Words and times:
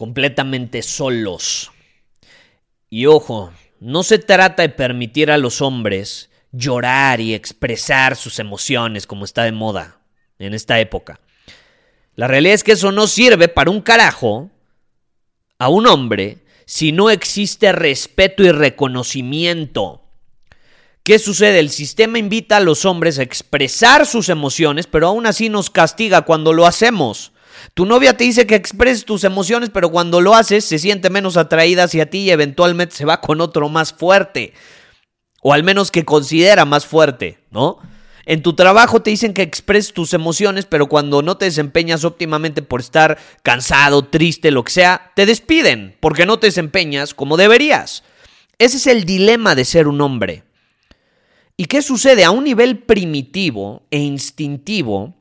completamente 0.00 0.80
solos. 0.80 1.72
Y 2.88 3.04
ojo, 3.04 3.52
no 3.80 4.02
se 4.02 4.18
trata 4.18 4.62
de 4.62 4.70
permitir 4.70 5.30
a 5.30 5.36
los 5.36 5.60
hombres 5.60 6.30
llorar 6.52 7.20
y 7.20 7.34
expresar 7.34 8.16
sus 8.16 8.38
emociones 8.38 9.06
como 9.06 9.26
está 9.26 9.44
de 9.44 9.52
moda 9.52 10.00
en 10.38 10.54
esta 10.54 10.80
época. 10.80 11.20
La 12.14 12.28
realidad 12.28 12.54
es 12.54 12.64
que 12.64 12.72
eso 12.72 12.92
no 12.92 13.06
sirve 13.06 13.48
para 13.48 13.70
un 13.70 13.82
carajo 13.82 14.50
a 15.58 15.68
un 15.68 15.86
hombre 15.86 16.38
si 16.64 16.92
no 16.92 17.10
existe 17.10 17.70
respeto 17.70 18.42
y 18.42 18.52
reconocimiento. 18.52 20.02
¿Qué 21.02 21.18
sucede? 21.18 21.58
El 21.58 21.68
sistema 21.68 22.18
invita 22.18 22.56
a 22.56 22.60
los 22.60 22.86
hombres 22.86 23.18
a 23.18 23.22
expresar 23.22 24.06
sus 24.06 24.30
emociones, 24.30 24.86
pero 24.86 25.08
aún 25.08 25.26
así 25.26 25.50
nos 25.50 25.68
castiga 25.68 26.22
cuando 26.22 26.54
lo 26.54 26.64
hacemos. 26.64 27.32
Tu 27.74 27.86
novia 27.86 28.16
te 28.16 28.24
dice 28.24 28.46
que 28.46 28.54
expreses 28.54 29.04
tus 29.04 29.24
emociones, 29.24 29.70
pero 29.70 29.90
cuando 29.90 30.20
lo 30.20 30.34
haces 30.34 30.64
se 30.64 30.78
siente 30.78 31.10
menos 31.10 31.36
atraída 31.36 31.84
hacia 31.84 32.10
ti 32.10 32.18
y 32.20 32.30
eventualmente 32.30 32.96
se 32.96 33.04
va 33.04 33.20
con 33.20 33.40
otro 33.40 33.68
más 33.68 33.92
fuerte. 33.92 34.52
O 35.42 35.52
al 35.52 35.64
menos 35.64 35.90
que 35.90 36.04
considera 36.04 36.64
más 36.64 36.86
fuerte, 36.86 37.38
¿no? 37.50 37.78
En 38.26 38.42
tu 38.42 38.52
trabajo 38.52 39.00
te 39.00 39.10
dicen 39.10 39.34
que 39.34 39.42
expreses 39.42 39.94
tus 39.94 40.12
emociones, 40.12 40.66
pero 40.66 40.88
cuando 40.88 41.22
no 41.22 41.36
te 41.36 41.46
desempeñas 41.46 42.04
óptimamente 42.04 42.62
por 42.62 42.80
estar 42.80 43.18
cansado, 43.42 44.04
triste, 44.04 44.50
lo 44.50 44.62
que 44.62 44.72
sea, 44.72 45.12
te 45.16 45.26
despiden 45.26 45.96
porque 46.00 46.26
no 46.26 46.38
te 46.38 46.46
desempeñas 46.48 47.14
como 47.14 47.36
deberías. 47.36 48.04
Ese 48.58 48.76
es 48.76 48.86
el 48.86 49.04
dilema 49.04 49.54
de 49.54 49.64
ser 49.64 49.88
un 49.88 50.00
hombre. 50.00 50.44
¿Y 51.56 51.64
qué 51.64 51.82
sucede? 51.82 52.24
A 52.24 52.30
un 52.30 52.44
nivel 52.44 52.78
primitivo 52.78 53.82
e 53.90 53.98
instintivo, 53.98 55.14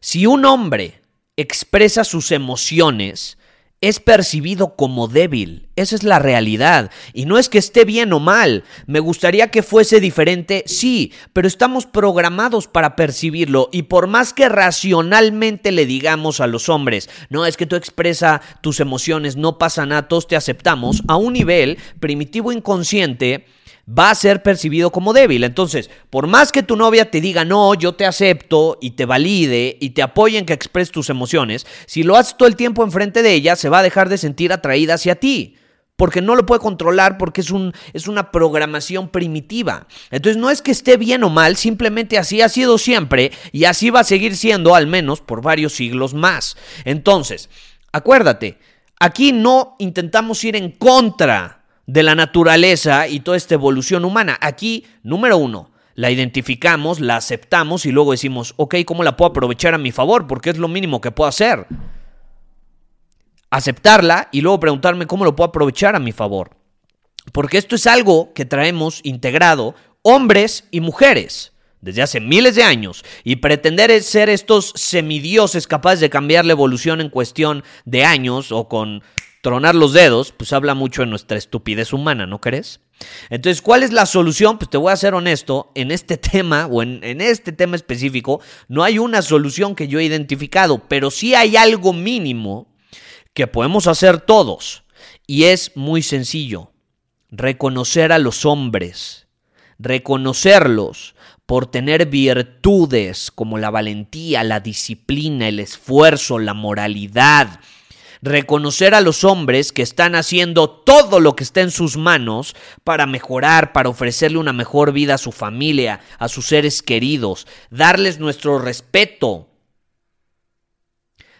si 0.00 0.26
un 0.26 0.44
hombre 0.44 0.99
expresa 1.40 2.04
sus 2.04 2.32
emociones, 2.32 3.38
es 3.80 3.98
percibido 3.98 4.76
como 4.76 5.08
débil. 5.08 5.68
Esa 5.74 5.94
es 5.94 6.02
la 6.02 6.18
realidad. 6.18 6.90
Y 7.14 7.24
no 7.24 7.38
es 7.38 7.48
que 7.48 7.58
esté 7.58 7.84
bien 7.84 8.12
o 8.12 8.20
mal. 8.20 8.64
Me 8.86 9.00
gustaría 9.00 9.50
que 9.50 9.62
fuese 9.62 10.00
diferente, 10.00 10.64
sí, 10.66 11.12
pero 11.32 11.48
estamos 11.48 11.86
programados 11.86 12.68
para 12.68 12.94
percibirlo. 12.94 13.70
Y 13.72 13.84
por 13.84 14.06
más 14.06 14.34
que 14.34 14.48
racionalmente 14.48 15.72
le 15.72 15.86
digamos 15.86 16.40
a 16.40 16.46
los 16.46 16.68
hombres, 16.68 17.08
no 17.30 17.46
es 17.46 17.56
que 17.56 17.66
tú 17.66 17.76
expresa 17.76 18.42
tus 18.60 18.80
emociones, 18.80 19.36
no 19.36 19.56
pasa 19.56 19.86
nada, 19.86 20.08
todos 20.08 20.28
te 20.28 20.36
aceptamos, 20.36 21.02
a 21.08 21.16
un 21.16 21.32
nivel 21.32 21.78
primitivo 22.00 22.52
inconsciente, 22.52 23.46
va 23.90 24.10
a 24.10 24.14
ser 24.14 24.42
percibido 24.42 24.90
como 24.90 25.12
débil. 25.12 25.44
Entonces, 25.44 25.90
por 26.10 26.26
más 26.26 26.52
que 26.52 26.62
tu 26.62 26.76
novia 26.76 27.10
te 27.10 27.20
diga, 27.20 27.44
no, 27.44 27.74
yo 27.74 27.94
te 27.94 28.06
acepto 28.06 28.78
y 28.80 28.92
te 28.92 29.06
valide 29.06 29.76
y 29.80 29.90
te 29.90 30.02
apoye 30.02 30.38
en 30.38 30.46
que 30.46 30.52
expreses 30.52 30.92
tus 30.92 31.10
emociones, 31.10 31.66
si 31.86 32.02
lo 32.02 32.16
haces 32.16 32.36
todo 32.36 32.48
el 32.48 32.56
tiempo 32.56 32.84
enfrente 32.84 33.22
de 33.22 33.32
ella, 33.32 33.56
se 33.56 33.68
va 33.68 33.80
a 33.80 33.82
dejar 33.82 34.08
de 34.08 34.18
sentir 34.18 34.52
atraída 34.52 34.94
hacia 34.94 35.16
ti. 35.16 35.56
Porque 35.96 36.22
no 36.22 36.34
lo 36.34 36.46
puede 36.46 36.62
controlar 36.62 37.18
porque 37.18 37.42
es, 37.42 37.50
un, 37.50 37.74
es 37.92 38.08
una 38.08 38.30
programación 38.30 39.10
primitiva. 39.10 39.86
Entonces 40.10 40.40
no 40.40 40.50
es 40.50 40.62
que 40.62 40.70
esté 40.70 40.96
bien 40.96 41.22
o 41.24 41.28
mal, 41.28 41.56
simplemente 41.56 42.16
así 42.16 42.40
ha 42.40 42.48
sido 42.48 42.78
siempre 42.78 43.32
y 43.52 43.64
así 43.64 43.90
va 43.90 44.00
a 44.00 44.04
seguir 44.04 44.34
siendo 44.34 44.74
al 44.74 44.86
menos 44.86 45.20
por 45.20 45.42
varios 45.42 45.74
siglos 45.74 46.14
más. 46.14 46.56
Entonces, 46.86 47.50
acuérdate, 47.92 48.56
aquí 48.98 49.32
no 49.32 49.76
intentamos 49.78 50.42
ir 50.42 50.56
en 50.56 50.70
contra 50.70 51.59
de 51.92 52.04
la 52.04 52.14
naturaleza 52.14 53.08
y 53.08 53.20
toda 53.20 53.36
esta 53.36 53.54
evolución 53.54 54.04
humana. 54.04 54.38
Aquí, 54.40 54.86
número 55.02 55.36
uno, 55.38 55.70
la 55.96 56.10
identificamos, 56.12 57.00
la 57.00 57.16
aceptamos 57.16 57.84
y 57.84 57.90
luego 57.90 58.12
decimos, 58.12 58.54
ok, 58.56 58.76
¿cómo 58.86 59.02
la 59.02 59.16
puedo 59.16 59.30
aprovechar 59.30 59.74
a 59.74 59.78
mi 59.78 59.90
favor? 59.90 60.28
Porque 60.28 60.50
es 60.50 60.58
lo 60.58 60.68
mínimo 60.68 61.00
que 61.00 61.10
puedo 61.10 61.28
hacer. 61.28 61.66
Aceptarla 63.50 64.28
y 64.30 64.40
luego 64.40 64.60
preguntarme 64.60 65.08
cómo 65.08 65.24
lo 65.24 65.34
puedo 65.34 65.48
aprovechar 65.48 65.96
a 65.96 65.98
mi 65.98 66.12
favor. 66.12 66.56
Porque 67.32 67.58
esto 67.58 67.74
es 67.74 67.88
algo 67.88 68.32
que 68.34 68.44
traemos 68.44 69.00
integrado 69.02 69.74
hombres 70.02 70.68
y 70.70 70.80
mujeres 70.80 71.52
desde 71.80 72.02
hace 72.02 72.20
miles 72.20 72.54
de 72.54 72.62
años 72.62 73.04
y 73.24 73.36
pretender 73.36 74.00
ser 74.02 74.28
estos 74.28 74.72
semidioses 74.76 75.66
capaces 75.66 76.00
de 76.00 76.10
cambiar 76.10 76.44
la 76.44 76.52
evolución 76.52 77.00
en 77.00 77.08
cuestión 77.08 77.64
de 77.84 78.04
años 78.04 78.52
o 78.52 78.68
con 78.68 79.02
tronar 79.40 79.74
los 79.74 79.92
dedos, 79.92 80.32
pues 80.32 80.52
habla 80.52 80.74
mucho 80.74 81.02
de 81.02 81.06
nuestra 81.06 81.38
estupidez 81.38 81.92
humana, 81.92 82.26
¿no 82.26 82.40
crees? 82.40 82.80
Entonces, 83.30 83.62
¿cuál 83.62 83.82
es 83.82 83.92
la 83.92 84.06
solución? 84.06 84.58
Pues 84.58 84.70
te 84.70 84.76
voy 84.76 84.92
a 84.92 84.96
ser 84.96 85.14
honesto, 85.14 85.72
en 85.74 85.90
este 85.90 86.16
tema 86.18 86.66
o 86.66 86.82
en, 86.82 87.02
en, 87.02 87.20
este 87.20 87.52
tema 87.52 87.76
específico, 87.76 88.40
no 88.68 88.82
hay 88.82 88.98
una 88.98 89.22
solución 89.22 89.74
que 89.74 89.88
yo 89.88 89.98
he 89.98 90.04
identificado, 90.04 90.86
pero 90.88 91.10
sí 91.10 91.34
hay 91.34 91.56
algo 91.56 91.92
mínimo 91.92 92.68
que 93.32 93.46
podemos 93.46 93.86
hacer 93.86 94.20
todos. 94.20 94.84
Y 95.26 95.44
es 95.44 95.76
muy 95.76 96.02
sencillo, 96.02 96.72
reconocer 97.30 98.12
a 98.12 98.18
los 98.18 98.44
hombres, 98.44 99.28
reconocerlos 99.78 101.14
por 101.46 101.66
tener 101.66 102.06
virtudes 102.06 103.30
como 103.30 103.58
la 103.58 103.70
valentía, 103.70 104.44
la 104.44 104.60
disciplina, 104.60 105.48
el 105.48 105.58
esfuerzo, 105.58 106.38
la 106.38 106.54
moralidad, 106.54 107.60
reconocer 108.22 108.94
a 108.94 109.00
los 109.00 109.24
hombres 109.24 109.72
que 109.72 109.82
están 109.82 110.14
haciendo 110.14 110.68
todo 110.68 111.20
lo 111.20 111.36
que 111.36 111.44
está 111.44 111.60
en 111.60 111.70
sus 111.70 111.96
manos 111.96 112.54
para 112.84 113.06
mejorar, 113.06 113.72
para 113.72 113.88
ofrecerle 113.88 114.38
una 114.38 114.52
mejor 114.52 114.92
vida 114.92 115.14
a 115.14 115.18
su 115.18 115.32
familia, 115.32 116.00
a 116.18 116.28
sus 116.28 116.46
seres 116.46 116.82
queridos, 116.82 117.46
darles 117.70 118.18
nuestro 118.18 118.58
respeto. 118.58 119.48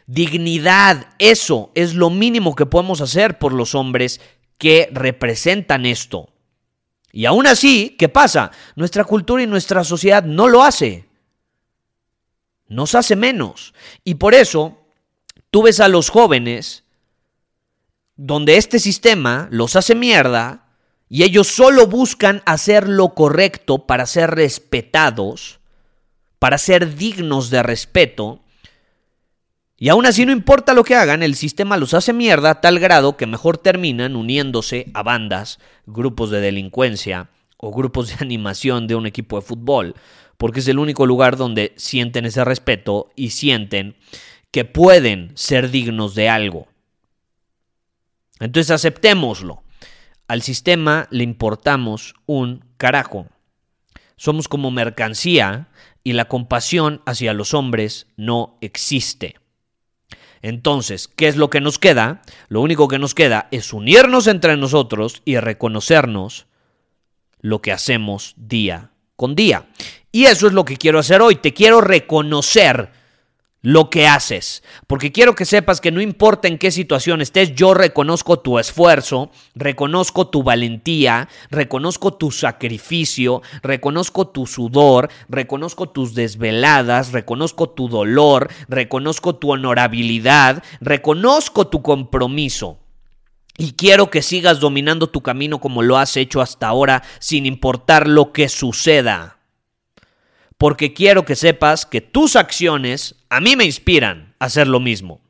Dignidad, 0.06 1.08
eso 1.18 1.70
es 1.74 1.94
lo 1.94 2.10
mínimo 2.10 2.56
que 2.56 2.66
podemos 2.66 3.00
hacer 3.00 3.38
por 3.38 3.52
los 3.52 3.74
hombres 3.74 4.20
que 4.58 4.88
representan 4.92 5.86
esto. 5.86 6.30
Y 7.12 7.26
aún 7.26 7.46
así, 7.46 7.96
¿qué 7.98 8.08
pasa? 8.08 8.50
Nuestra 8.76 9.04
cultura 9.04 9.42
y 9.42 9.46
nuestra 9.46 9.84
sociedad 9.84 10.24
no 10.24 10.48
lo 10.48 10.62
hace. 10.62 11.08
Nos 12.68 12.94
hace 12.94 13.16
menos. 13.16 13.74
Y 14.04 14.14
por 14.14 14.34
eso 14.34 14.80
Tú 15.50 15.62
ves 15.62 15.80
a 15.80 15.88
los 15.88 16.10
jóvenes 16.10 16.79
donde 18.22 18.58
este 18.58 18.78
sistema 18.78 19.48
los 19.50 19.76
hace 19.76 19.94
mierda 19.94 20.66
y 21.08 21.22
ellos 21.22 21.46
solo 21.46 21.86
buscan 21.86 22.42
hacer 22.44 22.86
lo 22.86 23.14
correcto 23.14 23.86
para 23.86 24.04
ser 24.04 24.32
respetados, 24.32 25.58
para 26.38 26.58
ser 26.58 26.96
dignos 26.96 27.48
de 27.48 27.62
respeto. 27.62 28.40
Y 29.78 29.88
aún 29.88 30.04
así 30.04 30.26
no 30.26 30.32
importa 30.32 30.74
lo 30.74 30.84
que 30.84 30.96
hagan, 30.96 31.22
el 31.22 31.34
sistema 31.34 31.78
los 31.78 31.94
hace 31.94 32.12
mierda 32.12 32.50
a 32.50 32.60
tal 32.60 32.78
grado 32.78 33.16
que 33.16 33.24
mejor 33.24 33.56
terminan 33.56 34.14
uniéndose 34.16 34.90
a 34.92 35.02
bandas, 35.02 35.58
grupos 35.86 36.28
de 36.28 36.42
delincuencia 36.42 37.30
o 37.56 37.72
grupos 37.72 38.08
de 38.08 38.16
animación 38.20 38.86
de 38.86 38.96
un 38.96 39.06
equipo 39.06 39.36
de 39.36 39.46
fútbol, 39.46 39.94
porque 40.36 40.60
es 40.60 40.68
el 40.68 40.78
único 40.78 41.06
lugar 41.06 41.38
donde 41.38 41.72
sienten 41.78 42.26
ese 42.26 42.44
respeto 42.44 43.12
y 43.16 43.30
sienten 43.30 43.96
que 44.50 44.66
pueden 44.66 45.32
ser 45.36 45.70
dignos 45.70 46.14
de 46.14 46.28
algo. 46.28 46.69
Entonces 48.40 48.70
aceptémoslo. 48.70 49.62
Al 50.26 50.42
sistema 50.42 51.06
le 51.10 51.24
importamos 51.24 52.14
un 52.26 52.64
carajo. 52.76 53.26
Somos 54.16 54.48
como 54.48 54.70
mercancía 54.70 55.68
y 56.02 56.14
la 56.14 56.26
compasión 56.26 57.02
hacia 57.06 57.34
los 57.34 57.54
hombres 57.54 58.06
no 58.16 58.58
existe. 58.60 59.36
Entonces, 60.42 61.08
¿qué 61.08 61.28
es 61.28 61.36
lo 61.36 61.50
que 61.50 61.60
nos 61.60 61.78
queda? 61.78 62.22
Lo 62.48 62.62
único 62.62 62.88
que 62.88 62.98
nos 62.98 63.14
queda 63.14 63.48
es 63.50 63.72
unirnos 63.72 64.26
entre 64.26 64.56
nosotros 64.56 65.22
y 65.24 65.36
reconocernos 65.36 66.46
lo 67.40 67.60
que 67.60 67.72
hacemos 67.72 68.34
día 68.36 68.90
con 69.16 69.34
día. 69.34 69.68
Y 70.12 70.24
eso 70.24 70.46
es 70.46 70.54
lo 70.54 70.64
que 70.64 70.78
quiero 70.78 70.98
hacer 70.98 71.20
hoy. 71.20 71.36
Te 71.36 71.52
quiero 71.52 71.82
reconocer 71.82 72.90
lo 73.62 73.90
que 73.90 74.06
haces. 74.06 74.62
Porque 74.86 75.12
quiero 75.12 75.34
que 75.34 75.44
sepas 75.44 75.80
que 75.80 75.92
no 75.92 76.00
importa 76.00 76.48
en 76.48 76.58
qué 76.58 76.70
situación 76.70 77.20
estés, 77.20 77.54
yo 77.54 77.74
reconozco 77.74 78.38
tu 78.38 78.58
esfuerzo, 78.58 79.30
reconozco 79.54 80.28
tu 80.28 80.42
valentía, 80.42 81.28
reconozco 81.50 82.14
tu 82.14 82.30
sacrificio, 82.30 83.42
reconozco 83.62 84.28
tu 84.28 84.46
sudor, 84.46 85.10
reconozco 85.28 85.88
tus 85.88 86.14
desveladas, 86.14 87.12
reconozco 87.12 87.70
tu 87.70 87.88
dolor, 87.88 88.50
reconozco 88.68 89.36
tu 89.36 89.52
honorabilidad, 89.52 90.62
reconozco 90.80 91.68
tu 91.68 91.82
compromiso. 91.82 92.78
Y 93.58 93.72
quiero 93.72 94.10
que 94.10 94.22
sigas 94.22 94.58
dominando 94.58 95.08
tu 95.08 95.20
camino 95.20 95.60
como 95.60 95.82
lo 95.82 95.98
has 95.98 96.16
hecho 96.16 96.40
hasta 96.40 96.68
ahora, 96.68 97.02
sin 97.18 97.44
importar 97.44 98.08
lo 98.08 98.32
que 98.32 98.48
suceda 98.48 99.39
porque 100.60 100.92
quiero 100.92 101.24
que 101.24 101.36
sepas 101.36 101.86
que 101.86 102.02
tus 102.02 102.36
acciones 102.36 103.14
a 103.30 103.40
mí 103.40 103.56
me 103.56 103.64
inspiran 103.64 104.34
a 104.38 104.44
hacer 104.44 104.68
lo 104.68 104.78
mismo. 104.78 105.22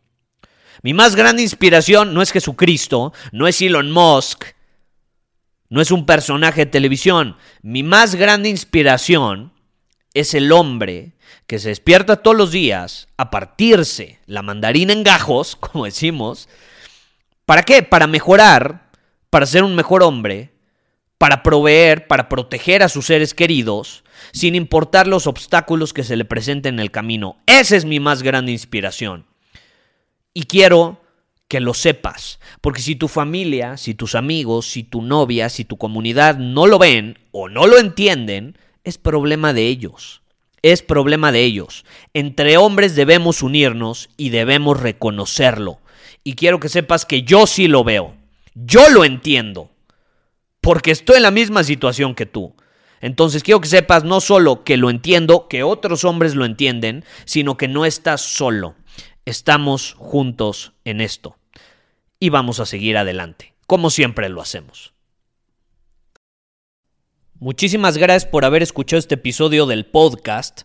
Mi 0.83 0.93
más 0.93 1.15
grande 1.15 1.41
inspiración 1.41 2.13
no 2.13 2.21
es 2.21 2.33
Jesucristo, 2.33 3.13
no 3.31 3.47
es 3.47 3.63
Elon 3.63 3.93
Musk, 3.93 4.43
no 5.69 5.81
es 5.81 5.93
un 5.93 6.05
personaje 6.05 6.65
de 6.65 6.73
televisión. 6.73 7.37
Mi 7.63 7.85
más 7.85 8.17
grande 8.17 8.49
inspiración 8.49 9.53
es 10.15 10.35
el 10.35 10.51
hombre 10.51 11.13
que 11.47 11.61
se 11.61 11.69
despierta 11.69 12.17
todos 12.17 12.37
los 12.37 12.51
días 12.51 13.07
a 13.17 13.31
partirse 13.31 14.19
la 14.27 14.43
mandarina 14.43 14.93
en 14.93 15.05
gajos, 15.05 15.55
como 15.61 15.85
decimos. 15.85 16.49
¿Para 17.47 17.63
qué? 17.63 17.85
Para 17.85 18.09
mejorar, 18.09 18.91
para 19.31 19.47
ser 19.47 19.63
un 19.63 19.77
mejor 19.77 20.03
hombre, 20.03 20.50
para 21.21 21.43
proveer, 21.43 22.07
para 22.07 22.31
proteger 22.31 22.83
a 22.83 22.89
sus 22.89 23.05
seres 23.05 23.35
queridos, 23.35 24.05
sin 24.33 24.55
importar 24.55 25.07
los 25.07 25.27
obstáculos 25.27 25.93
que 25.93 26.03
se 26.03 26.17
le 26.17 26.25
presenten 26.25 26.77
en 26.77 26.81
el 26.81 26.91
camino. 26.91 27.37
Esa 27.45 27.77
es 27.77 27.85
mi 27.85 28.01
más 28.01 28.23
grande 28.23 28.53
inspiración. 28.53 29.27
Y 30.33 30.45
quiero 30.45 31.03
que 31.47 31.61
lo 31.61 31.75
sepas, 31.75 32.41
porque 32.63 32.81
si 32.81 32.97
tu 32.97 33.07
familia, 33.07 33.77
si 33.77 33.93
tus 33.93 34.15
amigos, 34.15 34.65
si 34.71 34.83
tu 34.83 35.03
novia, 35.03 35.51
si 35.51 35.67
tu 35.67 35.77
comunidad 35.77 36.39
no 36.39 36.67
lo 36.67 36.79
ven 36.79 37.19
o 37.33 37.51
no 37.51 37.67
lo 37.67 37.79
entienden, 37.79 38.57
es 38.83 38.97
problema 38.97 39.53
de 39.53 39.67
ellos. 39.67 40.23
Es 40.63 40.81
problema 40.81 41.33
de 41.33 41.45
ellos. 41.45 41.85
Entre 42.15 42.57
hombres 42.57 42.97
debemos 42.97 43.43
unirnos 43.43 44.09
y 44.17 44.31
debemos 44.31 44.81
reconocerlo. 44.81 45.81
Y 46.25 46.33
quiero 46.33 46.61
que 46.61 46.71
sepas 46.71 47.05
que 47.05 47.25
yo 47.25 47.47
sí 47.47 47.69
lo 47.69 47.85
veo. 47.85 48.15
Yo 48.55 48.89
lo 48.89 49.05
entiendo 49.05 49.71
porque 50.61 50.91
estoy 50.91 51.17
en 51.17 51.23
la 51.23 51.31
misma 51.31 51.65
situación 51.65 52.15
que 52.15 52.27
tú. 52.27 52.55
Entonces 53.01 53.43
quiero 53.43 53.61
que 53.61 53.69
sepas 53.69 54.05
no 54.05 54.21
solo 54.21 54.63
que 54.63 54.77
lo 54.77 54.91
entiendo, 54.91 55.49
que 55.49 55.63
otros 55.63 56.05
hombres 56.05 56.35
lo 56.35 56.45
entienden, 56.45 57.05
sino 57.25 57.57
que 57.57 57.69
no 57.69 57.87
estás 57.87 58.21
solo. 58.21 58.75
Estamos 59.25 59.95
juntos 59.99 60.73
en 60.85 61.01
esto. 61.01 61.37
Y 62.19 62.29
vamos 62.29 62.61
a 62.61 62.67
seguir 62.67 62.99
adelante, 62.99 63.55
como 63.67 63.89
siempre 63.89 64.29
lo 64.29 64.43
hacemos. 64.43 64.93
Muchísimas 67.39 67.97
gracias 67.97 68.31
por 68.31 68.45
haber 68.45 68.63
escuchado 68.63 68.99
este 68.99 69.15
episodio 69.15 69.65
del 69.65 69.87
podcast. 69.87 70.65